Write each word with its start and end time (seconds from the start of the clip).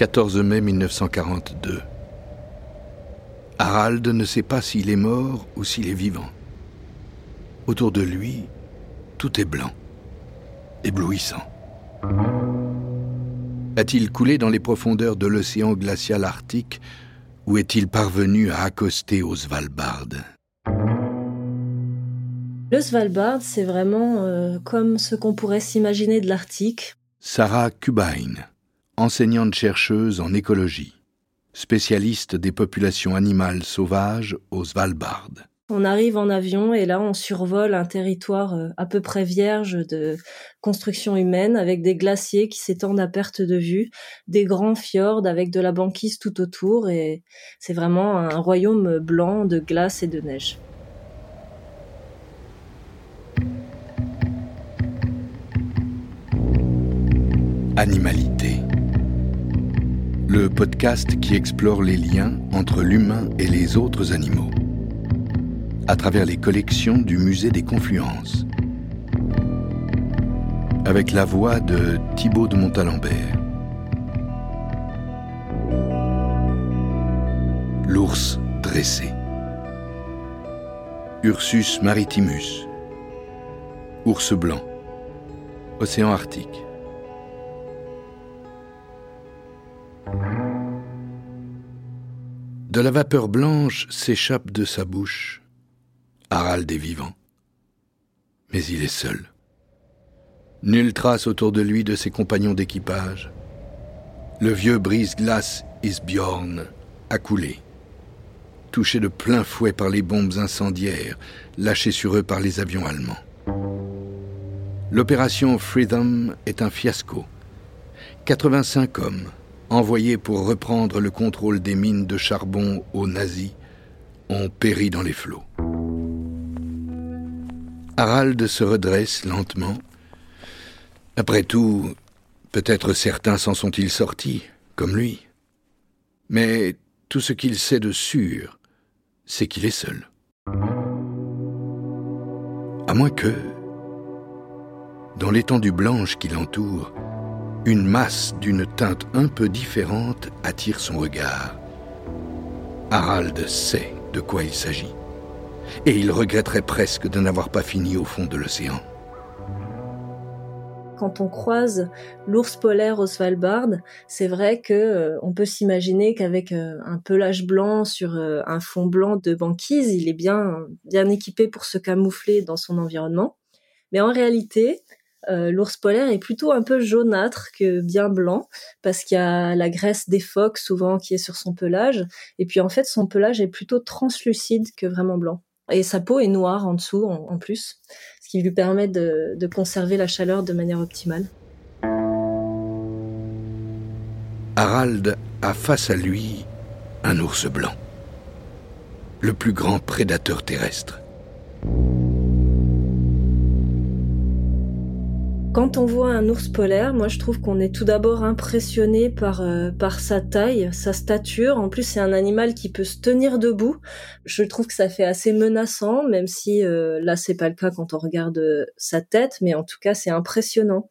14 0.00 0.38
mai 0.38 0.62
1942. 0.62 1.82
Harald 3.58 4.08
ne 4.08 4.24
sait 4.24 4.40
pas 4.42 4.62
s'il 4.62 4.88
est 4.88 4.96
mort 4.96 5.46
ou 5.56 5.64
s'il 5.64 5.90
est 5.90 5.94
vivant. 5.94 6.30
Autour 7.66 7.92
de 7.92 8.00
lui, 8.00 8.46
tout 9.18 9.38
est 9.38 9.44
blanc, 9.44 9.70
éblouissant. 10.84 11.42
A-t-il 13.76 14.10
coulé 14.10 14.38
dans 14.38 14.48
les 14.48 14.58
profondeurs 14.58 15.16
de 15.16 15.26
l'océan 15.26 15.74
glacial 15.74 16.24
arctique 16.24 16.80
ou 17.46 17.58
est-il 17.58 17.86
parvenu 17.86 18.50
à 18.50 18.62
accoster 18.62 19.22
au 19.22 19.36
Svalbard? 19.36 20.08
Le 22.72 22.80
Svalbard, 22.80 23.42
c'est 23.42 23.64
vraiment 23.64 24.24
euh, 24.24 24.58
comme 24.64 24.96
ce 24.96 25.14
qu'on 25.14 25.34
pourrait 25.34 25.60
s'imaginer 25.60 26.22
de 26.22 26.26
l'Arctique. 26.28 26.94
Sarah 27.18 27.70
Kubain, 27.70 28.46
enseignante 29.00 29.54
chercheuse 29.54 30.20
en 30.20 30.34
écologie, 30.34 30.94
spécialiste 31.54 32.36
des 32.36 32.52
populations 32.52 33.14
animales 33.14 33.62
sauvages 33.62 34.36
au 34.50 34.62
Svalbard. 34.64 35.30
On 35.70 35.84
arrive 35.84 36.18
en 36.18 36.28
avion 36.28 36.74
et 36.74 36.84
là 36.84 37.00
on 37.00 37.14
survole 37.14 37.74
un 37.74 37.84
territoire 37.84 38.54
euh, 38.54 38.68
à 38.76 38.86
peu 38.86 39.00
près 39.00 39.24
vierge 39.24 39.86
de 39.88 40.16
construction 40.60 41.16
humaine 41.16 41.56
avec 41.56 41.80
des 41.80 41.94
glaciers 41.94 42.48
qui 42.48 42.58
s'étendent 42.58 43.00
à 43.00 43.06
perte 43.06 43.40
de 43.40 43.56
vue, 43.56 43.90
des 44.26 44.44
grands 44.44 44.74
fjords 44.74 45.26
avec 45.26 45.50
de 45.50 45.60
la 45.60 45.72
banquise 45.72 46.18
tout 46.18 46.40
autour 46.40 46.90
et 46.90 47.22
c'est 47.58 47.72
vraiment 47.72 48.18
un 48.18 48.38
royaume 48.38 48.98
blanc 48.98 49.44
de 49.46 49.60
glace 49.60 50.02
et 50.02 50.08
de 50.08 50.20
neige. 50.20 50.58
Animalité. 57.76 58.39
Le 60.32 60.48
podcast 60.48 61.18
qui 61.18 61.34
explore 61.34 61.82
les 61.82 61.96
liens 61.96 62.38
entre 62.52 62.82
l'humain 62.82 63.28
et 63.40 63.48
les 63.48 63.76
autres 63.76 64.12
animaux 64.12 64.52
à 65.88 65.96
travers 65.96 66.24
les 66.24 66.36
collections 66.36 66.98
du 66.98 67.18
Musée 67.18 67.50
des 67.50 67.64
Confluences. 67.64 68.46
Avec 70.84 71.10
la 71.10 71.24
voix 71.24 71.58
de 71.58 71.98
Thibaut 72.14 72.46
de 72.46 72.54
Montalembert. 72.54 73.40
L'ours 77.88 78.38
dressé. 78.62 79.12
Ursus 81.24 81.82
maritimus. 81.82 82.68
Ours 84.06 84.32
blanc. 84.32 84.62
Océan 85.80 86.12
Arctique. 86.12 86.69
De 92.70 92.80
la 92.80 92.92
vapeur 92.92 93.28
blanche 93.28 93.88
s'échappe 93.90 94.52
de 94.52 94.64
sa 94.64 94.84
bouche 94.84 95.42
Harald 96.30 96.70
est 96.70 96.76
vivant. 96.76 97.12
Mais 98.52 98.62
il 98.62 98.84
est 98.84 98.86
seul. 98.86 99.32
Nulle 100.62 100.92
trace 100.92 101.26
autour 101.26 101.50
de 101.50 101.62
lui 101.62 101.82
de 101.82 101.96
ses 101.96 102.10
compagnons 102.10 102.54
d'équipage. 102.54 103.32
Le 104.40 104.52
vieux 104.52 104.78
brise-glace 104.78 105.64
Isbjorn 105.82 106.64
a 107.10 107.18
coulé, 107.18 107.58
touché 108.70 109.00
de 109.00 109.08
plein 109.08 109.42
fouet 109.42 109.72
par 109.72 109.88
les 109.88 110.02
bombes 110.02 110.38
incendiaires 110.38 111.18
lâchées 111.58 111.90
sur 111.90 112.14
eux 112.14 112.22
par 112.22 112.38
les 112.38 112.60
avions 112.60 112.86
allemands. 112.86 113.18
L'opération 114.92 115.58
Freedom 115.58 116.36
est 116.46 116.62
un 116.62 116.70
fiasco. 116.70 117.24
85 118.26 118.96
hommes, 119.00 119.24
envoyés 119.70 120.18
pour 120.18 120.46
reprendre 120.46 121.00
le 121.00 121.10
contrôle 121.10 121.60
des 121.60 121.74
mines 121.74 122.06
de 122.06 122.16
charbon 122.16 122.84
aux 122.92 123.06
nazis, 123.06 123.52
ont 124.28 124.48
péri 124.48 124.90
dans 124.90 125.02
les 125.02 125.12
flots. 125.12 125.42
Harald 127.96 128.46
se 128.46 128.64
redresse 128.64 129.24
lentement. 129.24 129.76
Après 131.16 131.42
tout, 131.42 131.94
peut-être 132.52 132.92
certains 132.92 133.36
s'en 133.36 133.54
sont-ils 133.54 133.90
sortis, 133.90 134.42
comme 134.76 134.96
lui. 134.96 135.26
Mais 136.28 136.76
tout 137.08 137.20
ce 137.20 137.32
qu'il 137.32 137.58
sait 137.58 137.80
de 137.80 137.92
sûr, 137.92 138.58
c'est 139.26 139.46
qu'il 139.48 139.64
est 139.64 139.70
seul. 139.70 140.08
À 142.86 142.94
moins 142.94 143.10
que, 143.10 143.34
dans 145.18 145.30
l'étendue 145.30 145.72
blanche 145.72 146.16
qui 146.16 146.28
l'entoure, 146.28 146.92
une 147.66 147.86
masse 147.86 148.34
d'une 148.40 148.66
teinte 148.66 149.06
un 149.12 149.28
peu 149.28 149.48
différente 149.48 150.28
attire 150.42 150.80
son 150.80 150.98
regard. 150.98 151.56
Harald 152.90 153.46
sait 153.46 153.92
de 154.12 154.20
quoi 154.20 154.42
il 154.42 154.54
s'agit 154.54 154.94
et 155.86 155.96
il 155.96 156.10
regretterait 156.10 156.62
presque 156.62 157.08
de 157.08 157.20
n'avoir 157.20 157.50
pas 157.50 157.62
fini 157.62 157.96
au 157.96 158.04
fond 158.04 158.26
de 158.26 158.36
l'océan. 158.36 158.80
Quand 160.98 161.20
on 161.20 161.28
croise 161.28 161.88
l'ours 162.26 162.56
polaire 162.56 162.98
au 162.98 163.06
Svalbard, 163.06 163.68
c'est 164.06 164.28
vrai 164.28 164.60
que 164.60 164.74
euh, 164.74 165.18
on 165.22 165.32
peut 165.32 165.46
s'imaginer 165.46 166.14
qu'avec 166.14 166.52
euh, 166.52 166.76
un 166.84 166.98
pelage 166.98 167.46
blanc 167.46 167.86
sur 167.86 168.16
euh, 168.16 168.42
un 168.46 168.60
fond 168.60 168.84
blanc 168.84 169.16
de 169.16 169.34
banquise, 169.34 169.94
il 169.94 170.08
est 170.08 170.14
bien 170.14 170.58
bien 170.84 171.08
équipé 171.08 171.48
pour 171.48 171.64
se 171.64 171.78
camoufler 171.78 172.42
dans 172.42 172.58
son 172.58 172.76
environnement. 172.76 173.38
Mais 173.92 174.00
en 174.00 174.12
réalité, 174.12 174.82
l'ours 175.28 175.76
polaire 175.76 176.08
est 176.08 176.18
plutôt 176.18 176.52
un 176.52 176.62
peu 176.62 176.80
jaunâtre 176.80 177.48
que 177.58 177.80
bien 177.80 178.08
blanc 178.08 178.48
parce 178.82 179.04
qu'il 179.04 179.16
y 179.16 179.20
a 179.20 179.54
la 179.54 179.68
graisse 179.68 180.08
des 180.08 180.20
phoques 180.20 180.58
souvent 180.58 180.98
qui 180.98 181.14
est 181.14 181.18
sur 181.18 181.36
son 181.36 181.54
pelage 181.54 182.04
et 182.38 182.46
puis 182.46 182.60
en 182.60 182.68
fait 182.68 182.84
son 182.84 183.06
pelage 183.06 183.40
est 183.40 183.48
plutôt 183.48 183.80
translucide 183.80 184.66
que 184.76 184.86
vraiment 184.86 185.18
blanc. 185.18 185.42
Et 185.70 185.82
sa 185.82 186.00
peau 186.00 186.18
est 186.18 186.26
noire 186.26 186.66
en 186.66 186.74
dessous 186.74 187.04
en, 187.04 187.38
plus, 187.38 187.80
ce 188.20 188.28
qui 188.28 188.42
lui 188.42 188.50
permet 188.50 188.88
de, 188.88 189.34
de 189.36 189.46
conserver 189.46 189.96
la 189.96 190.08
chaleur 190.08 190.42
de 190.42 190.52
manière 190.52 190.80
optimale. 190.80 191.26
Harald 194.56 195.16
a 195.42 195.54
face 195.54 195.90
à 195.90 195.94
lui 195.94 196.44
un 197.04 197.18
ours 197.20 197.46
blanc, 197.46 197.72
le 199.20 199.32
plus 199.32 199.52
grand 199.52 199.78
prédateur 199.78 200.42
terrestre. 200.42 201.00
Quand 205.52 205.78
on 205.78 205.84
voit 205.84 206.10
un 206.12 206.28
ours 206.28 206.46
polaire, 206.46 206.94
moi 206.94 207.08
je 207.08 207.18
trouve 207.18 207.40
qu'on 207.40 207.58
est 207.58 207.74
tout 207.74 207.84
d'abord 207.84 208.22
impressionné 208.22 209.10
par 209.10 209.40
euh, 209.40 209.72
par 209.72 209.98
sa 209.98 210.20
taille, 210.20 210.70
sa 210.72 210.92
stature. 210.92 211.58
En 211.58 211.68
plus, 211.68 211.82
c'est 211.82 211.98
un 211.98 212.12
animal 212.12 212.54
qui 212.54 212.70
peut 212.70 212.84
se 212.84 213.00
tenir 213.00 213.40
debout. 213.40 213.76
Je 214.24 214.44
trouve 214.44 214.68
que 214.68 214.74
ça 214.74 214.88
fait 214.88 215.02
assez 215.02 215.32
menaçant, 215.32 216.04
même 216.04 216.28
si 216.28 216.64
euh, 216.64 217.00
là 217.02 217.16
c'est 217.16 217.34
pas 217.34 217.48
le 217.48 217.56
cas 217.56 217.72
quand 217.72 217.94
on 217.94 217.98
regarde 217.98 218.38
euh, 218.38 218.64
sa 218.76 219.00
tête, 219.00 219.38
mais 219.40 219.54
en 219.54 219.64
tout 219.64 219.78
cas 219.80 219.92
c'est 219.92 220.10
impressionnant. 220.10 220.88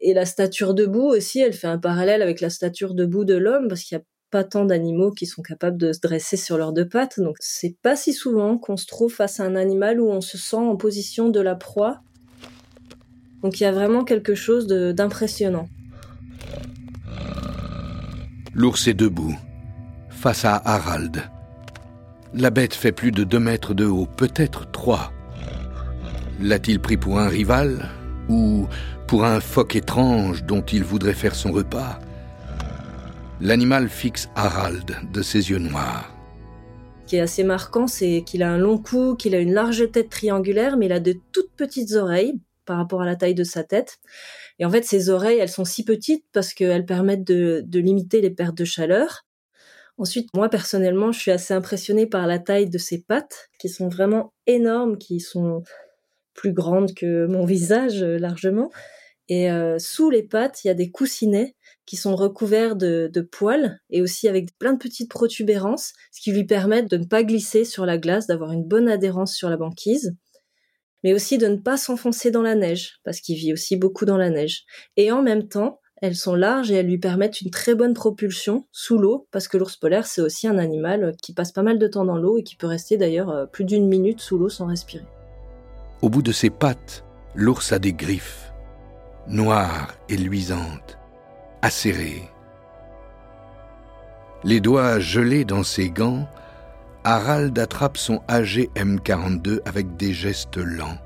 Et 0.00 0.12
la 0.12 0.26
stature 0.26 0.74
debout 0.74 1.08
aussi, 1.08 1.40
elle 1.40 1.54
fait 1.54 1.66
un 1.66 1.78
parallèle 1.78 2.20
avec 2.20 2.42
la 2.42 2.50
stature 2.50 2.94
debout 2.94 3.24
de 3.24 3.34
l'homme 3.34 3.68
parce 3.68 3.82
qu'il 3.82 3.96
y 3.96 4.00
a 4.00 4.04
pas 4.30 4.44
tant 4.44 4.66
d'animaux 4.66 5.10
qui 5.10 5.24
sont 5.24 5.42
capables 5.42 5.78
de 5.78 5.94
se 5.94 6.00
dresser 6.00 6.36
sur 6.36 6.58
leurs 6.58 6.74
deux 6.74 6.88
pattes. 6.88 7.18
Donc 7.18 7.36
c'est 7.40 7.76
pas 7.82 7.96
si 7.96 8.12
souvent 8.12 8.58
qu'on 8.58 8.76
se 8.76 8.86
trouve 8.86 9.12
face 9.12 9.40
à 9.40 9.44
un 9.44 9.56
animal 9.56 10.00
où 10.02 10.10
on 10.10 10.20
se 10.20 10.36
sent 10.36 10.56
en 10.56 10.76
position 10.76 11.30
de 11.30 11.40
la 11.40 11.54
proie 11.54 12.02
donc 13.42 13.60
il 13.60 13.64
y 13.64 13.66
a 13.66 13.72
vraiment 13.72 14.04
quelque 14.04 14.34
chose 14.34 14.66
d'impressionnant. 14.66 15.68
L'ours 18.54 18.88
est 18.88 18.94
debout, 18.94 19.36
face 20.10 20.44
à 20.44 20.60
Harald. 20.64 21.22
La 22.34 22.50
bête 22.50 22.74
fait 22.74 22.92
plus 22.92 23.12
de 23.12 23.24
deux 23.24 23.38
mètres 23.38 23.74
de 23.74 23.86
haut, 23.86 24.06
peut-être 24.06 24.70
trois. 24.70 25.12
L'a-t-il 26.40 26.80
pris 26.80 26.96
pour 26.96 27.18
un 27.18 27.28
rival 27.28 27.88
ou 28.28 28.66
pour 29.06 29.24
un 29.24 29.40
phoque 29.40 29.76
étrange 29.76 30.44
dont 30.44 30.62
il 30.62 30.84
voudrait 30.84 31.14
faire 31.14 31.34
son 31.34 31.52
repas? 31.52 31.98
L'animal 33.40 33.88
fixe 33.88 34.28
Harald 34.36 34.96
de 35.12 35.22
ses 35.22 35.50
yeux 35.50 35.58
noirs. 35.58 36.12
Ce 37.04 37.10
qui 37.10 37.16
est 37.16 37.20
assez 37.20 37.42
marquant, 37.42 37.86
c'est 37.86 38.22
qu'il 38.24 38.42
a 38.42 38.52
un 38.52 38.58
long 38.58 38.78
cou, 38.78 39.16
qu'il 39.16 39.34
a 39.34 39.40
une 39.40 39.52
large 39.52 39.90
tête 39.90 40.10
triangulaire, 40.10 40.76
mais 40.76 40.86
il 40.86 40.92
a 40.92 41.00
de 41.00 41.16
toutes 41.32 41.50
petites 41.56 41.92
oreilles, 41.92 42.38
par 42.70 42.78
rapport 42.78 43.02
à 43.02 43.04
la 43.04 43.16
taille 43.16 43.34
de 43.34 43.42
sa 43.42 43.64
tête. 43.64 43.98
Et 44.60 44.64
en 44.64 44.70
fait, 44.70 44.84
ses 44.84 45.10
oreilles, 45.10 45.40
elles 45.40 45.48
sont 45.48 45.64
si 45.64 45.84
petites 45.84 46.24
parce 46.32 46.54
qu'elles 46.54 46.86
permettent 46.86 47.26
de, 47.26 47.64
limiter 47.72 48.20
les 48.20 48.30
pertes 48.30 48.56
de 48.56 48.64
chaleur. 48.64 49.26
Ensuite, 49.98 50.28
moi 50.34 50.48
personnellement, 50.48 51.10
je 51.10 51.18
suis 51.18 51.32
assez 51.32 51.52
impressionnée 51.52 52.06
par 52.06 52.28
la 52.28 52.38
taille 52.38 52.70
de 52.70 52.78
ses 52.78 53.02
pattes, 53.02 53.48
qui 53.58 53.68
sont 53.68 53.88
vraiment 53.88 54.32
énormes, 54.46 54.98
qui 54.98 55.18
sont 55.18 55.64
plus 56.32 56.52
grandes 56.52 56.94
que 56.94 57.26
mon 57.26 57.44
visage 57.44 58.04
euh, 58.04 58.20
largement. 58.20 58.70
Et 59.28 59.50
euh, 59.50 59.80
sous 59.80 60.08
les 60.08 60.22
pattes, 60.22 60.62
il 60.62 60.68
y 60.68 60.70
a 60.70 60.74
des 60.74 60.92
coussinets 60.92 61.56
qui 61.86 61.96
sont 61.96 62.14
recouverts 62.14 62.76
de, 62.76 63.10
de, 63.12 63.20
poils 63.20 63.80
et 63.90 64.00
aussi 64.00 64.28
avec 64.28 64.56
plein 64.60 64.74
de 64.74 64.78
petites 64.78 65.10
protubérances, 65.10 65.92
ce 66.12 66.20
qui 66.20 66.30
lui 66.30 66.44
permet 66.44 66.84
de 66.84 66.96
ne 66.96 67.04
pas 67.04 67.24
glisser 67.24 67.64
sur 67.64 67.84
la 67.84 67.98
glace, 67.98 68.28
d'avoir 68.28 68.52
une 68.52 68.64
bonne 68.64 68.88
adhérence 68.88 69.34
sur 69.34 69.50
la 69.50 69.56
banquise 69.56 70.14
mais 71.04 71.14
aussi 71.14 71.38
de 71.38 71.46
ne 71.46 71.56
pas 71.56 71.76
s'enfoncer 71.76 72.30
dans 72.30 72.42
la 72.42 72.54
neige, 72.54 72.98
parce 73.04 73.20
qu'il 73.20 73.36
vit 73.36 73.52
aussi 73.52 73.76
beaucoup 73.76 74.04
dans 74.04 74.16
la 74.16 74.30
neige. 74.30 74.64
Et 74.96 75.12
en 75.12 75.22
même 75.22 75.48
temps, 75.48 75.80
elles 76.02 76.16
sont 76.16 76.34
larges 76.34 76.70
et 76.70 76.76
elles 76.76 76.86
lui 76.86 76.98
permettent 76.98 77.42
une 77.42 77.50
très 77.50 77.74
bonne 77.74 77.94
propulsion 77.94 78.66
sous 78.72 78.98
l'eau, 78.98 79.28
parce 79.30 79.48
que 79.48 79.58
l'ours 79.58 79.76
polaire, 79.76 80.06
c'est 80.06 80.22
aussi 80.22 80.48
un 80.48 80.58
animal 80.58 81.14
qui 81.22 81.34
passe 81.34 81.52
pas 81.52 81.62
mal 81.62 81.78
de 81.78 81.86
temps 81.86 82.04
dans 82.04 82.16
l'eau 82.16 82.38
et 82.38 82.42
qui 82.42 82.56
peut 82.56 82.66
rester 82.66 82.96
d'ailleurs 82.96 83.30
euh, 83.30 83.46
plus 83.46 83.64
d'une 83.64 83.86
minute 83.86 84.20
sous 84.20 84.38
l'eau 84.38 84.48
sans 84.48 84.66
respirer. 84.66 85.04
Au 86.00 86.08
bout 86.08 86.22
de 86.22 86.32
ses 86.32 86.48
pattes, 86.48 87.04
l'ours 87.34 87.72
a 87.72 87.78
des 87.78 87.92
griffes, 87.92 88.52
noires 89.28 89.94
et 90.08 90.16
luisantes, 90.16 90.98
acérées. 91.60 92.22
Les 94.42 94.60
doigts 94.60 94.98
gelés 94.98 95.44
dans 95.44 95.62
ses 95.62 95.90
gants, 95.90 96.26
Harald 97.04 97.58
attrape 97.58 97.96
son 97.96 98.20
AG 98.28 98.68
M42 98.76 99.60
avec 99.64 99.96
des 99.96 100.12
gestes 100.12 100.58
lents. 100.58 100.98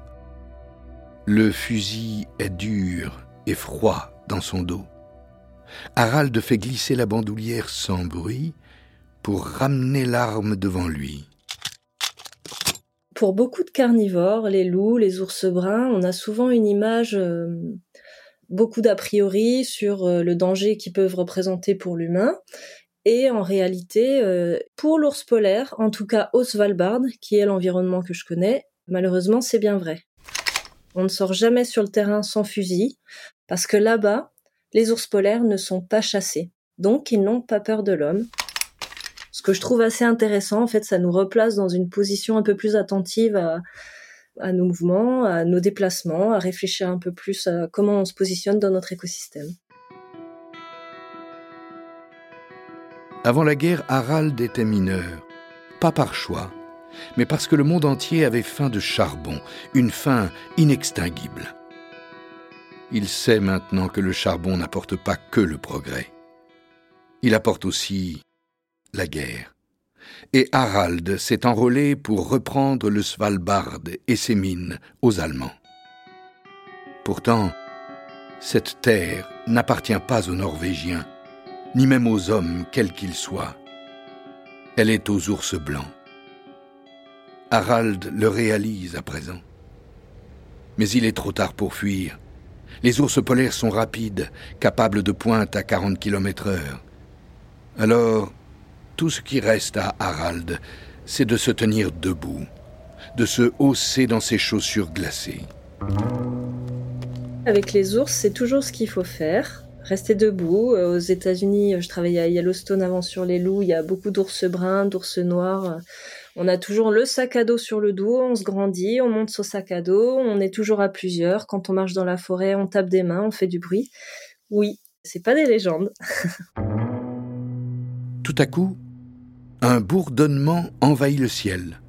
Le 1.25 1.53
fusil 1.53 2.27
est 2.41 2.51
dur 2.51 3.25
et 3.47 3.55
froid 3.55 4.11
dans 4.29 4.41
son 4.41 4.63
dos. 4.63 4.85
Harald 5.95 6.39
fait 6.41 6.59
glisser 6.59 6.97
la 6.97 7.07
bandoulière 7.07 7.69
sans 7.69 8.05
bruit 8.05 8.55
pour 9.23 9.47
ramener 9.47 10.05
l'arme 10.05 10.57
devant 10.57 10.89
lui. 10.89 11.29
Pour 13.15 13.33
beaucoup 13.33 13.63
de 13.63 13.71
carnivores, 13.71 14.49
les 14.49 14.65
loups, 14.65 14.99
les 14.99 15.21
ours 15.21 15.45
bruns, 15.47 15.93
on 15.95 16.03
a 16.03 16.11
souvent 16.11 16.51
une 16.51 16.67
image, 16.67 17.15
euh, 17.15 17.47
beaucoup 18.49 18.81
d'a 18.81 18.97
priori 18.97 19.65
sur 19.65 20.05
euh, 20.05 20.25
le 20.25 20.35
danger 20.35 20.77
qu'ils 20.77 20.93
peuvent 20.93 21.15
représenter 21.15 21.77
pour 21.77 21.97
l'humain. 21.97 22.35
Et 23.05 23.31
en 23.31 23.43
réalité, 23.43 24.23
euh, 24.23 24.59
pour 24.77 24.99
l'ours 24.99 25.25
polaire, 25.25 25.75
en 25.79 25.91
tout 25.91 26.07
cas 26.07 26.31
au 26.33 26.43
Svalbard, 26.43 27.03
qui 27.21 27.37
est 27.37 27.45
l'environnement 27.45 28.03
que 28.03 28.15
je 28.15 28.25
connais, 28.25 28.65
malheureusement 28.89 29.41
c'est 29.41 29.59
bien 29.59 29.77
vrai. 29.77 30.05
On 30.95 31.03
ne 31.03 31.09
sort 31.09 31.33
jamais 31.33 31.65
sur 31.65 31.83
le 31.83 31.89
terrain 31.89 32.23
sans 32.23 32.45
fusil, 32.45 32.99
parce 33.47 33.67
que 33.67 33.77
là-bas, 33.77 34.33
les 34.73 34.91
ours 34.91 35.07
polaires 35.07 35.45
ne 35.45 35.57
sont 35.57 35.83
pas 35.83 36.01
chassés. 36.01 36.51
Donc 36.79 37.13
ils 37.13 37.23
n'ont 37.23 37.43
pas 37.43 37.61
peur 37.61 37.83
de 37.83 37.93
l'homme. 37.93 38.27
Ce 39.33 39.43
que 39.43 39.53
je 39.53 39.61
trouve 39.61 39.81
assez 39.81 40.05
intéressant, 40.05 40.63
en 40.63 40.67
fait, 40.67 40.85
ça 40.85 40.99
nous 40.99 41.11
replace 41.11 41.57
dans 41.57 41.69
une 41.69 41.89
position 41.89 42.39
un 42.39 42.43
peu 42.43 42.57
plus 42.57 42.77
attentive 42.77 43.37
à, 43.37 43.61
à 44.41 44.53
nos 44.53 44.65
mouvements, 44.65 45.25
à 45.25 45.45
nos 45.45 45.61
déplacements, 45.61 46.33
à 46.33 46.39
réfléchir 46.39 46.89
un 46.89 46.99
peu 46.99 47.13
plus 47.13 47.47
à 47.47 47.69
comment 47.71 48.01
on 48.01 48.05
se 48.05 48.15
positionne 48.15 48.59
dans 48.59 48.71
notre 48.71 48.93
écosystème. 48.93 49.49
Avant 53.27 53.43
la 53.43 53.55
guerre, 53.55 53.83
Harald 53.89 54.39
était 54.39 54.67
mineur, 54.67 55.27
pas 55.81 55.93
par 55.93 56.15
choix, 56.15 56.53
mais 57.17 57.25
parce 57.25 57.47
que 57.47 57.57
le 57.57 57.65
monde 57.65 57.87
entier 57.87 58.27
avait 58.27 58.43
faim 58.43 58.69
de 58.69 58.81
charbon, 58.81 59.41
une 59.73 59.91
faim 59.91 60.31
inextinguible. 60.59 61.55
Il 62.93 63.09
sait 63.09 63.41
maintenant 63.41 63.89
que 63.89 64.03
le 64.03 64.13
charbon 64.13 64.59
n'apporte 64.59 64.97
pas 64.97 65.17
que 65.17 65.41
le 65.41 65.57
progrès. 65.57 66.13
Il 67.23 67.35
apporte 67.35 67.65
aussi 67.65 68.21
la 68.93 69.07
guerre. 69.07 69.55
Et 70.35 70.51
Harald 70.53 71.17
s'est 71.17 71.47
enrôlé 71.47 71.97
pour 71.97 72.29
reprendre 72.29 72.91
le 72.91 73.03
Svalbard 73.03 73.79
et 74.07 74.17
ses 74.17 74.35
mines 74.35 74.79
aux 75.01 75.19
Allemands. 75.19 75.55
Pourtant, 77.07 77.53
cette 78.39 78.83
terre 78.83 79.31
n'appartient 79.47 79.99
pas 80.07 80.29
aux 80.29 80.35
Norvégiens, 80.35 81.07
ni 81.75 81.87
même 81.87 82.07
aux 82.07 82.31
hommes, 82.31 82.65
quels 82.71 82.93
qu'ils 82.93 83.15
soient. 83.15 83.57
Elle 84.77 84.91
est 84.91 85.09
aux 85.09 85.29
ours 85.29 85.55
blancs. 85.55 85.87
Harald 87.51 88.11
le 88.13 88.29
réalise 88.29 88.97
à 88.97 89.03
présent. 89.03 89.41
Mais 90.79 90.89
il 90.89 91.05
est 91.05 91.17
trop 91.17 91.33
tard 91.33 91.53
pour 91.53 91.75
fuir. 91.75 92.19
Les 92.83 93.01
ours 93.01 93.23
polaires 93.23 93.53
sont 93.53 93.71
rapides, 93.71 94.31
capables 94.61 95.03
de 95.03 95.13
pointe 95.13 95.55
à 95.55 95.63
40 95.63 95.99
km 95.99 96.49
heure. 96.49 96.83
Alors, 97.79 98.33
tout 98.97 99.11
ce 99.11 99.21
qui 99.21 99.41
reste 99.41 99.77
à 99.77 99.95
Harald, 99.99 100.61
c'est 101.07 101.25
de 101.25 101.37
se 101.37 101.51
tenir 101.51 101.93
debout, 101.93 102.47
de 103.17 103.27
se 103.27 103.53
hausser 103.59 104.07
dans 104.07 104.21
ses 104.21 104.39
chaussures 104.39 104.93
glacées. 104.93 105.43
Avec 107.47 107.73
les 107.73 107.97
ours, 107.97 108.13
c'est 108.13 108.33
toujours 108.33 108.65
ce 108.65 108.73
qu'il 108.73 108.89
faut 108.89 109.05
faire. 109.05 109.64
Rester 109.85 110.15
debout. 110.15 110.75
Euh, 110.75 110.97
aux 110.97 110.99
États-Unis, 110.99 111.81
je 111.81 111.89
travaillais 111.89 112.21
à 112.21 112.29
Yellowstone 112.29 112.83
avant 112.83 113.03
sur 113.03 113.25
les 113.25 113.39
loups. 113.39 113.63
Il 113.63 113.69
y 113.69 113.75
a 113.75 113.83
beaucoup 113.83 114.11
d'ours 114.11 114.45
bruns, 114.45 114.87
d'ours 114.87 115.19
noirs. 115.19 115.79
On 116.37 116.49
a 116.49 116.57
toujours 116.57 116.91
le 116.91 117.05
sac 117.05 117.37
à 117.37 117.45
dos 117.45 117.59
sur 117.59 117.81
le 117.81 117.93
dos, 117.93 118.19
on 118.21 118.35
se 118.35 118.43
grandit, 118.43 119.01
on 119.01 119.09
monte 119.09 119.31
son 119.31 119.45
sac 119.45 119.71
à 119.71 119.83
dos, 119.83 120.17
on 120.19 120.41
est 120.41 120.53
toujours 120.53 120.81
à 120.81 120.89
plusieurs. 120.89 121.47
Quand 121.47 121.71
on 121.71 121.75
marche 121.75 121.93
dans 121.93 122.05
la 122.05 122.17
forêt, 122.17 122.55
on 122.55 122.67
tape 122.67 122.89
des 122.89 123.05
mains, 123.05 123.23
on 123.23 123.31
fait 123.31 123.47
du 123.47 123.61
bruit. 123.61 123.91
Oui, 124.51 124.81
c'est 125.05 125.23
pas 125.23 125.35
des 125.35 125.45
légendes. 125.45 125.93
Tout 128.25 128.35
à 128.39 128.47
coup, 128.47 128.77
un 129.61 129.81
bourdonnement 129.81 130.65
envahit 130.81 131.21
le 131.21 131.29
ciel. 131.29 131.81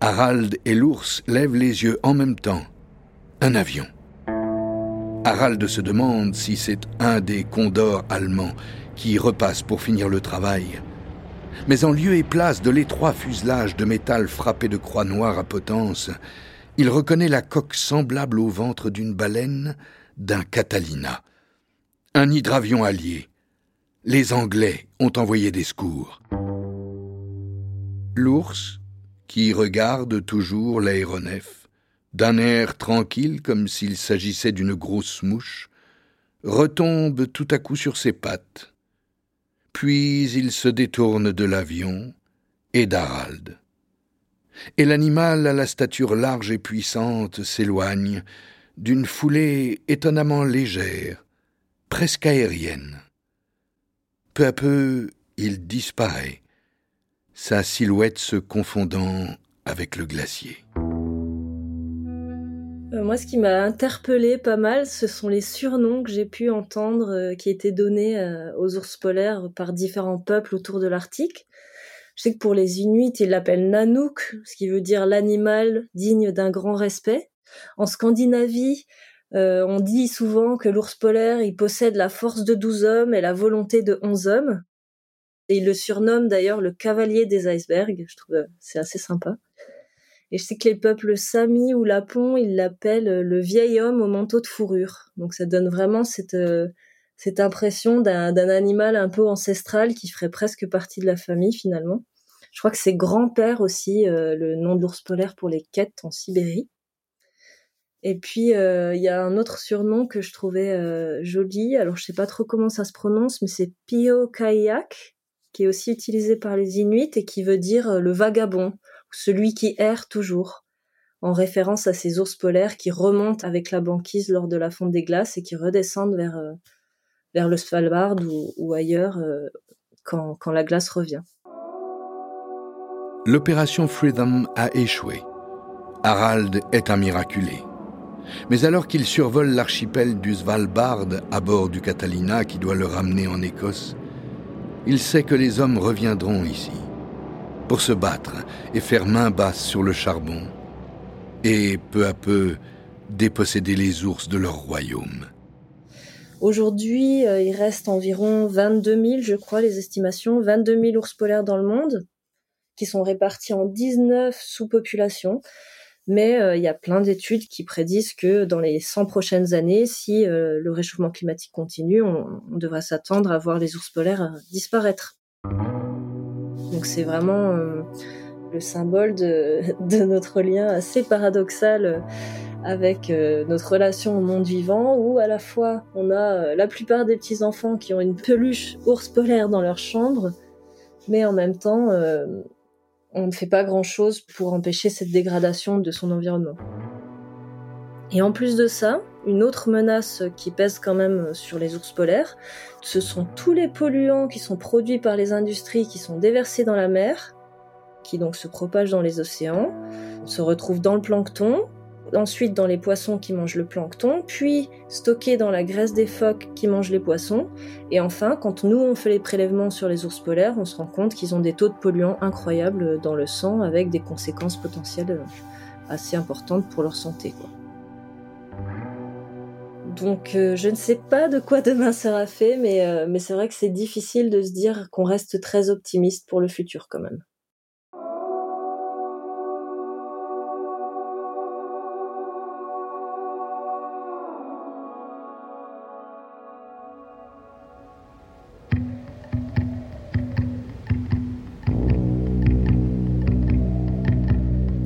Harald 0.00 0.56
et 0.64 0.74
l'ours 0.74 1.22
lèvent 1.26 1.56
les 1.56 1.82
yeux 1.82 1.98
en 2.02 2.14
même 2.14 2.36
temps. 2.36 2.62
Un 3.40 3.54
avion. 3.54 3.86
Harald 5.24 5.66
se 5.66 5.80
demande 5.80 6.34
si 6.34 6.56
c'est 6.56 6.80
un 6.98 7.20
des 7.20 7.44
condors 7.44 8.04
allemands 8.08 8.54
qui 8.96 9.18
repasse 9.18 9.62
pour 9.62 9.80
finir 9.80 10.08
le 10.08 10.20
travail 10.20 10.80
mais 11.68 11.84
en 11.84 11.92
lieu 11.92 12.16
et 12.16 12.22
place 12.22 12.62
de 12.62 12.70
l'étroit 12.70 13.12
fuselage 13.12 13.76
de 13.76 13.84
métal 13.84 14.28
frappé 14.28 14.68
de 14.68 14.76
croix 14.76 15.04
noires 15.04 15.38
à 15.38 15.44
potence, 15.44 16.10
il 16.76 16.88
reconnaît 16.88 17.28
la 17.28 17.42
coque 17.42 17.74
semblable 17.74 18.38
au 18.38 18.48
ventre 18.48 18.90
d'une 18.90 19.14
baleine 19.14 19.76
d'un 20.16 20.42
Catalina. 20.42 21.22
Un 22.14 22.30
hydravion 22.30 22.84
allié. 22.84 23.28
Les 24.04 24.32
Anglais 24.32 24.88
ont 24.98 25.12
envoyé 25.16 25.52
des 25.52 25.64
secours. 25.64 26.20
L'ours, 28.14 28.80
qui 29.28 29.52
regarde 29.52 30.24
toujours 30.24 30.80
l'aéronef, 30.80 31.61
d'un 32.14 32.38
air 32.38 32.76
tranquille 32.76 33.42
comme 33.42 33.68
s'il 33.68 33.96
s'agissait 33.96 34.52
d'une 34.52 34.74
grosse 34.74 35.22
mouche, 35.22 35.70
retombe 36.44 37.30
tout 37.32 37.48
à 37.50 37.58
coup 37.58 37.76
sur 37.76 37.96
ses 37.96 38.12
pattes 38.12 38.72
puis 39.72 40.30
il 40.30 40.52
se 40.52 40.68
détourne 40.68 41.32
de 41.32 41.44
l'avion 41.44 42.14
et 42.72 42.86
d'Harald. 42.86 43.58
Et 44.76 44.84
l'animal 44.84 45.46
à 45.46 45.52
la 45.52 45.66
stature 45.66 46.14
large 46.14 46.50
et 46.50 46.58
puissante 46.58 47.42
s'éloigne 47.42 48.22
d'une 48.76 49.06
foulée 49.06 49.80
étonnamment 49.88 50.44
légère, 50.44 51.24
presque 51.88 52.26
aérienne. 52.26 53.00
Peu 54.34 54.46
à 54.46 54.52
peu, 54.52 55.10
il 55.36 55.66
disparaît, 55.66 56.42
sa 57.34 57.62
silhouette 57.62 58.18
se 58.18 58.36
confondant 58.36 59.26
avec 59.64 59.96
le 59.96 60.06
glacier. 60.06 60.64
Euh, 62.92 63.02
moi, 63.02 63.16
ce 63.16 63.26
qui 63.26 63.38
m'a 63.38 63.62
interpellé 63.62 64.36
pas 64.36 64.58
mal, 64.58 64.86
ce 64.86 65.06
sont 65.06 65.28
les 65.28 65.40
surnoms 65.40 66.02
que 66.02 66.10
j'ai 66.10 66.26
pu 66.26 66.50
entendre 66.50 67.10
euh, 67.10 67.34
qui 67.34 67.48
étaient 67.48 67.72
donnés 67.72 68.18
euh, 68.18 68.52
aux 68.58 68.76
ours 68.76 68.98
polaires 68.98 69.48
par 69.56 69.72
différents 69.72 70.18
peuples 70.18 70.54
autour 70.54 70.78
de 70.78 70.88
l'Arctique. 70.88 71.46
Je 72.16 72.24
sais 72.24 72.34
que 72.34 72.38
pour 72.38 72.52
les 72.52 72.80
Inuits, 72.80 73.14
ils 73.18 73.30
l'appellent 73.30 73.70
Nanook, 73.70 74.36
ce 74.44 74.56
qui 74.56 74.68
veut 74.68 74.82
dire 74.82 75.06
l'animal 75.06 75.88
digne 75.94 76.32
d'un 76.32 76.50
grand 76.50 76.74
respect. 76.74 77.30
En 77.78 77.86
Scandinavie, 77.86 78.84
on 79.32 79.80
dit 79.80 80.08
souvent 80.08 80.58
que 80.58 80.68
l'ours 80.68 80.94
polaire, 80.94 81.40
il 81.40 81.56
possède 81.56 81.96
la 81.96 82.10
force 82.10 82.44
de 82.44 82.52
douze 82.52 82.84
hommes 82.84 83.14
et 83.14 83.22
la 83.22 83.32
volonté 83.32 83.82
de 83.82 83.98
onze 84.02 84.26
hommes. 84.26 84.62
Et 85.48 85.56
il 85.56 85.64
le 85.64 85.72
surnomme 85.72 86.28
d'ailleurs 86.28 86.60
le 86.60 86.72
cavalier 86.72 87.24
des 87.24 87.48
icebergs. 87.48 88.04
Je 88.06 88.16
trouve 88.16 88.44
c'est 88.60 88.78
assez 88.78 88.98
sympa. 88.98 89.36
Et 90.32 90.38
je 90.38 90.44
sais 90.44 90.56
que 90.56 90.66
les 90.66 90.74
peuples 90.74 91.16
Sami 91.18 91.74
ou 91.74 91.84
Lapon, 91.84 92.38
ils 92.38 92.56
l'appellent 92.56 93.08
euh, 93.08 93.22
le 93.22 93.38
vieil 93.38 93.78
homme 93.80 94.00
au 94.00 94.06
manteau 94.06 94.40
de 94.40 94.46
fourrure. 94.46 95.10
Donc 95.18 95.34
ça 95.34 95.44
donne 95.44 95.68
vraiment 95.68 96.04
cette, 96.04 96.32
euh, 96.32 96.68
cette 97.18 97.38
impression 97.38 98.00
d'un 98.00 98.48
animal 98.48 98.96
un 98.96 99.10
peu 99.10 99.28
ancestral 99.28 99.94
qui 99.94 100.08
ferait 100.08 100.30
presque 100.30 100.66
partie 100.70 101.00
de 101.00 101.06
la 101.06 101.16
famille 101.16 101.52
finalement. 101.52 102.02
Je 102.50 102.60
crois 102.60 102.70
que 102.70 102.78
c'est 102.78 102.94
grand-père 102.94 103.60
aussi, 103.60 104.08
euh, 104.08 104.34
le 104.34 104.56
nom 104.56 104.74
de 104.74 104.80
l'ours 104.80 105.02
polaire 105.02 105.34
pour 105.36 105.50
les 105.50 105.66
quêtes 105.70 106.00
en 106.02 106.10
Sibérie. 106.10 106.68
Et 108.02 108.18
puis 108.18 108.48
il 108.48 109.00
y 109.00 109.08
a 109.08 109.22
un 109.22 109.36
autre 109.36 109.58
surnom 109.60 110.08
que 110.08 110.22
je 110.22 110.32
trouvais 110.32 111.22
joli. 111.24 111.76
Alors 111.76 111.96
je 111.96 112.04
sais 112.04 112.12
pas 112.12 112.26
trop 112.26 112.44
comment 112.44 112.68
ça 112.68 112.82
se 112.82 112.90
prononce, 112.92 113.40
mais 113.42 113.46
c'est 113.46 113.70
Pio 113.86 114.26
Kayak, 114.26 115.14
qui 115.52 115.62
est 115.62 115.66
aussi 115.68 115.92
utilisé 115.92 116.34
par 116.34 116.56
les 116.56 116.80
Inuits 116.80 117.12
et 117.14 117.24
qui 117.24 117.44
veut 117.44 117.58
dire 117.58 118.00
le 118.00 118.10
vagabond 118.10 118.72
celui 119.12 119.54
qui 119.54 119.74
erre 119.78 120.08
toujours, 120.08 120.64
en 121.20 121.32
référence 121.32 121.86
à 121.86 121.92
ces 121.92 122.18
ours 122.18 122.34
polaires 122.34 122.76
qui 122.76 122.90
remontent 122.90 123.46
avec 123.46 123.70
la 123.70 123.80
banquise 123.80 124.28
lors 124.28 124.48
de 124.48 124.56
la 124.56 124.70
fonte 124.70 124.90
des 124.90 125.04
glaces 125.04 125.38
et 125.38 125.42
qui 125.42 125.54
redescendent 125.54 126.16
vers, 126.16 126.36
euh, 126.36 126.52
vers 127.32 127.48
le 127.48 127.56
Svalbard 127.56 128.16
ou, 128.56 128.74
ailleurs 128.74 129.18
euh, 129.18 129.46
quand, 130.02 130.34
quand 130.34 130.50
la 130.50 130.64
glace 130.64 130.88
revient. 130.88 131.22
L'opération 133.24 133.86
Freedom 133.86 134.46
a 134.56 134.74
échoué. 134.76 135.22
Harald 136.02 136.60
est 136.72 136.90
un 136.90 136.96
miraculé. 136.96 137.62
Mais 138.50 138.64
alors 138.64 138.88
qu'il 138.88 139.04
survole 139.04 139.50
l'archipel 139.50 140.18
du 140.18 140.34
Svalbard 140.34 141.06
à 141.30 141.40
bord 141.40 141.68
du 141.68 141.80
Catalina 141.80 142.44
qui 142.44 142.58
doit 142.58 142.74
le 142.74 142.86
ramener 142.86 143.28
en 143.28 143.40
Écosse, 143.42 143.94
il 144.86 144.98
sait 144.98 145.22
que 145.22 145.36
les 145.36 145.60
hommes 145.60 145.78
reviendront 145.78 146.42
ici 146.42 146.72
pour 147.68 147.80
se 147.80 147.92
battre 147.92 148.44
et 148.74 148.80
faire 148.80 149.06
main 149.06 149.30
basse 149.30 149.62
sur 149.64 149.82
le 149.82 149.92
charbon 149.92 150.42
et 151.44 151.78
peu 151.90 152.06
à 152.06 152.14
peu 152.14 152.56
déposséder 153.10 153.74
les 153.76 154.04
ours 154.04 154.28
de 154.28 154.38
leur 154.38 154.56
royaume. 154.56 155.26
Aujourd'hui, 156.40 157.26
euh, 157.26 157.40
il 157.40 157.54
reste 157.54 157.88
environ 157.88 158.46
22 158.46 159.00
000, 159.00 159.22
je 159.22 159.36
crois, 159.36 159.60
les 159.60 159.78
estimations, 159.78 160.40
22 160.40 160.80
000 160.80 160.96
ours 160.96 161.14
polaires 161.14 161.44
dans 161.44 161.56
le 161.56 161.66
monde, 161.66 162.06
qui 162.76 162.84
sont 162.84 163.02
répartis 163.02 163.52
en 163.52 163.64
19 163.64 164.36
sous-populations. 164.36 165.40
Mais 166.08 166.40
euh, 166.40 166.56
il 166.56 166.62
y 166.62 166.68
a 166.68 166.74
plein 166.74 167.00
d'études 167.00 167.46
qui 167.46 167.62
prédisent 167.62 168.12
que 168.14 168.44
dans 168.44 168.58
les 168.58 168.80
100 168.80 169.06
prochaines 169.06 169.54
années, 169.54 169.86
si 169.86 170.26
euh, 170.26 170.58
le 170.60 170.72
réchauffement 170.72 171.12
climatique 171.12 171.52
continue, 171.52 172.02
on, 172.02 172.42
on 172.50 172.56
devrait 172.56 172.82
s'attendre 172.82 173.30
à 173.30 173.38
voir 173.38 173.58
les 173.60 173.76
ours 173.76 173.90
polaires 173.90 174.34
disparaître. 174.50 175.16
C'est 176.84 177.04
vraiment 177.04 177.52
le 178.52 178.60
symbole 178.60 179.14
de, 179.14 180.04
notre 180.04 180.42
lien 180.42 180.66
assez 180.66 181.02
paradoxal 181.02 182.02
avec 182.64 183.10
euh, 183.10 183.44
notre 183.46 183.72
relation 183.72 184.16
au 184.16 184.20
monde 184.20 184.44
vivant, 184.44 184.96
où 184.96 185.18
à 185.18 185.26
la 185.26 185.38
fois 185.38 185.82
on 185.94 186.10
a 186.10 186.34
euh, 186.34 186.54
la 186.54 186.66
plupart 186.66 187.04
des 187.04 187.16
petits 187.16 187.42
enfants 187.42 187.76
qui 187.76 187.92
ont 187.92 188.00
une 188.00 188.14
peluche 188.14 188.76
ours 188.86 189.08
polaire 189.08 189.48
dans 189.48 189.60
leur 189.60 189.78
chambre, 189.78 190.30
mais 191.08 191.24
en 191.24 191.32
même 191.32 191.56
temps 191.56 191.90
euh, 191.90 192.26
on 193.12 193.26
ne 193.26 193.32
fait 193.32 193.46
pas 193.46 193.64
grand 193.64 193.82
chose 193.82 194.20
pour 194.20 194.54
empêcher 194.54 194.90
cette 194.90 195.10
dégradation 195.10 195.78
de 195.78 195.90
son 195.90 196.10
environnement. 196.12 196.56
Et 198.14 198.20
en 198.20 198.30
plus 198.30 198.56
de 198.56 198.66
ça, 198.66 199.00
une 199.26 199.42
autre 199.42 199.70
menace 199.70 200.22
qui 200.36 200.50
pèse 200.50 200.78
quand 200.78 200.94
même 200.94 201.32
sur 201.32 201.58
les 201.58 201.74
ours 201.74 201.92
polaires, 201.92 202.36
ce 202.82 203.00
sont 203.00 203.24
tous 203.36 203.52
les 203.52 203.68
polluants 203.68 204.28
qui 204.28 204.38
sont 204.38 204.56
produits 204.56 204.98
par 204.98 205.16
les 205.16 205.32
industries 205.32 205.86
qui 205.86 205.98
sont 205.98 206.18
déversés 206.18 206.64
dans 206.64 206.76
la 206.76 206.88
mer, 206.88 207.34
qui 208.02 208.18
donc 208.18 208.36
se 208.36 208.48
propagent 208.48 208.90
dans 208.90 209.00
les 209.00 209.20
océans, 209.20 209.72
se 210.26 210.42
retrouvent 210.42 210.80
dans 210.80 210.94
le 210.94 211.00
plancton, 211.00 211.68
ensuite 212.14 212.52
dans 212.52 212.66
les 212.66 212.76
poissons 212.76 213.16
qui 213.16 213.32
mangent 213.32 213.54
le 213.54 213.64
plancton, 213.64 214.22
puis 214.26 214.68
stockés 214.88 215.38
dans 215.38 215.50
la 215.50 215.64
graisse 215.64 215.94
des 215.94 216.06
phoques 216.06 216.48
qui 216.54 216.68
mangent 216.68 216.90
les 216.90 217.00
poissons, 217.00 217.48
et 217.90 218.00
enfin, 218.00 218.36
quand 218.36 218.64
nous 218.64 218.78
on 218.78 218.94
fait 218.94 219.08
les 219.08 219.20
prélèvements 219.20 219.70
sur 219.70 219.88
les 219.88 220.04
ours 220.04 220.20
polaires, 220.20 220.56
on 220.58 220.66
se 220.66 220.76
rend 220.76 220.86
compte 220.86 221.14
qu'ils 221.14 221.34
ont 221.34 221.40
des 221.40 221.54
taux 221.54 221.70
de 221.70 221.74
polluants 221.80 222.18
incroyables 222.20 223.00
dans 223.00 223.14
le 223.14 223.26
sang, 223.26 223.62
avec 223.62 223.88
des 223.88 224.00
conséquences 224.00 224.60
potentielles 224.60 225.20
assez 225.88 226.16
importantes 226.16 226.68
pour 226.68 226.82
leur 226.82 226.96
santé. 226.96 227.32
Donc 229.96 230.34
euh, 230.34 230.56
je 230.56 230.68
ne 230.68 230.74
sais 230.74 230.98
pas 231.10 231.28
de 231.28 231.38
quoi 231.38 231.60
demain 231.60 231.92
sera 231.92 232.26
fait, 232.26 232.56
mais, 232.56 232.84
euh, 232.86 233.06
mais 233.08 233.18
c'est 233.18 233.34
vrai 233.34 233.48
que 233.48 233.54
c'est 233.54 233.68
difficile 233.68 234.30
de 234.30 234.42
se 234.42 234.52
dire 234.52 234.88
qu'on 234.90 235.04
reste 235.04 235.40
très 235.40 235.70
optimiste 235.70 236.28
pour 236.28 236.40
le 236.40 236.48
futur 236.48 236.88
quand 236.88 237.00
même. 237.00 237.22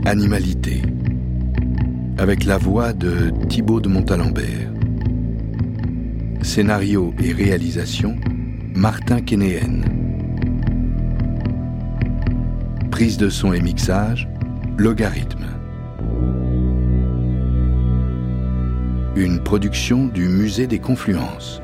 Animalité, 0.05 0.83
avec 2.17 2.45
la 2.45 2.59
voix 2.59 2.93
de 2.93 3.33
Thibaut 3.49 3.81
de 3.81 3.89
Montalembert. 3.89 4.76
Scénario 6.43 7.15
et 7.23 7.33
réalisation, 7.33 8.17
Martin 8.75 9.21
Kénéen. 9.21 9.83
Prise 12.91 13.17
de 13.17 13.29
son 13.29 13.53
et 13.53 13.61
mixage, 13.61 14.29
Logarithme. 14.77 15.47
Une 19.17 19.43
production 19.43 20.07
du 20.07 20.29
Musée 20.29 20.67
des 20.67 20.79
Confluences. 20.79 21.63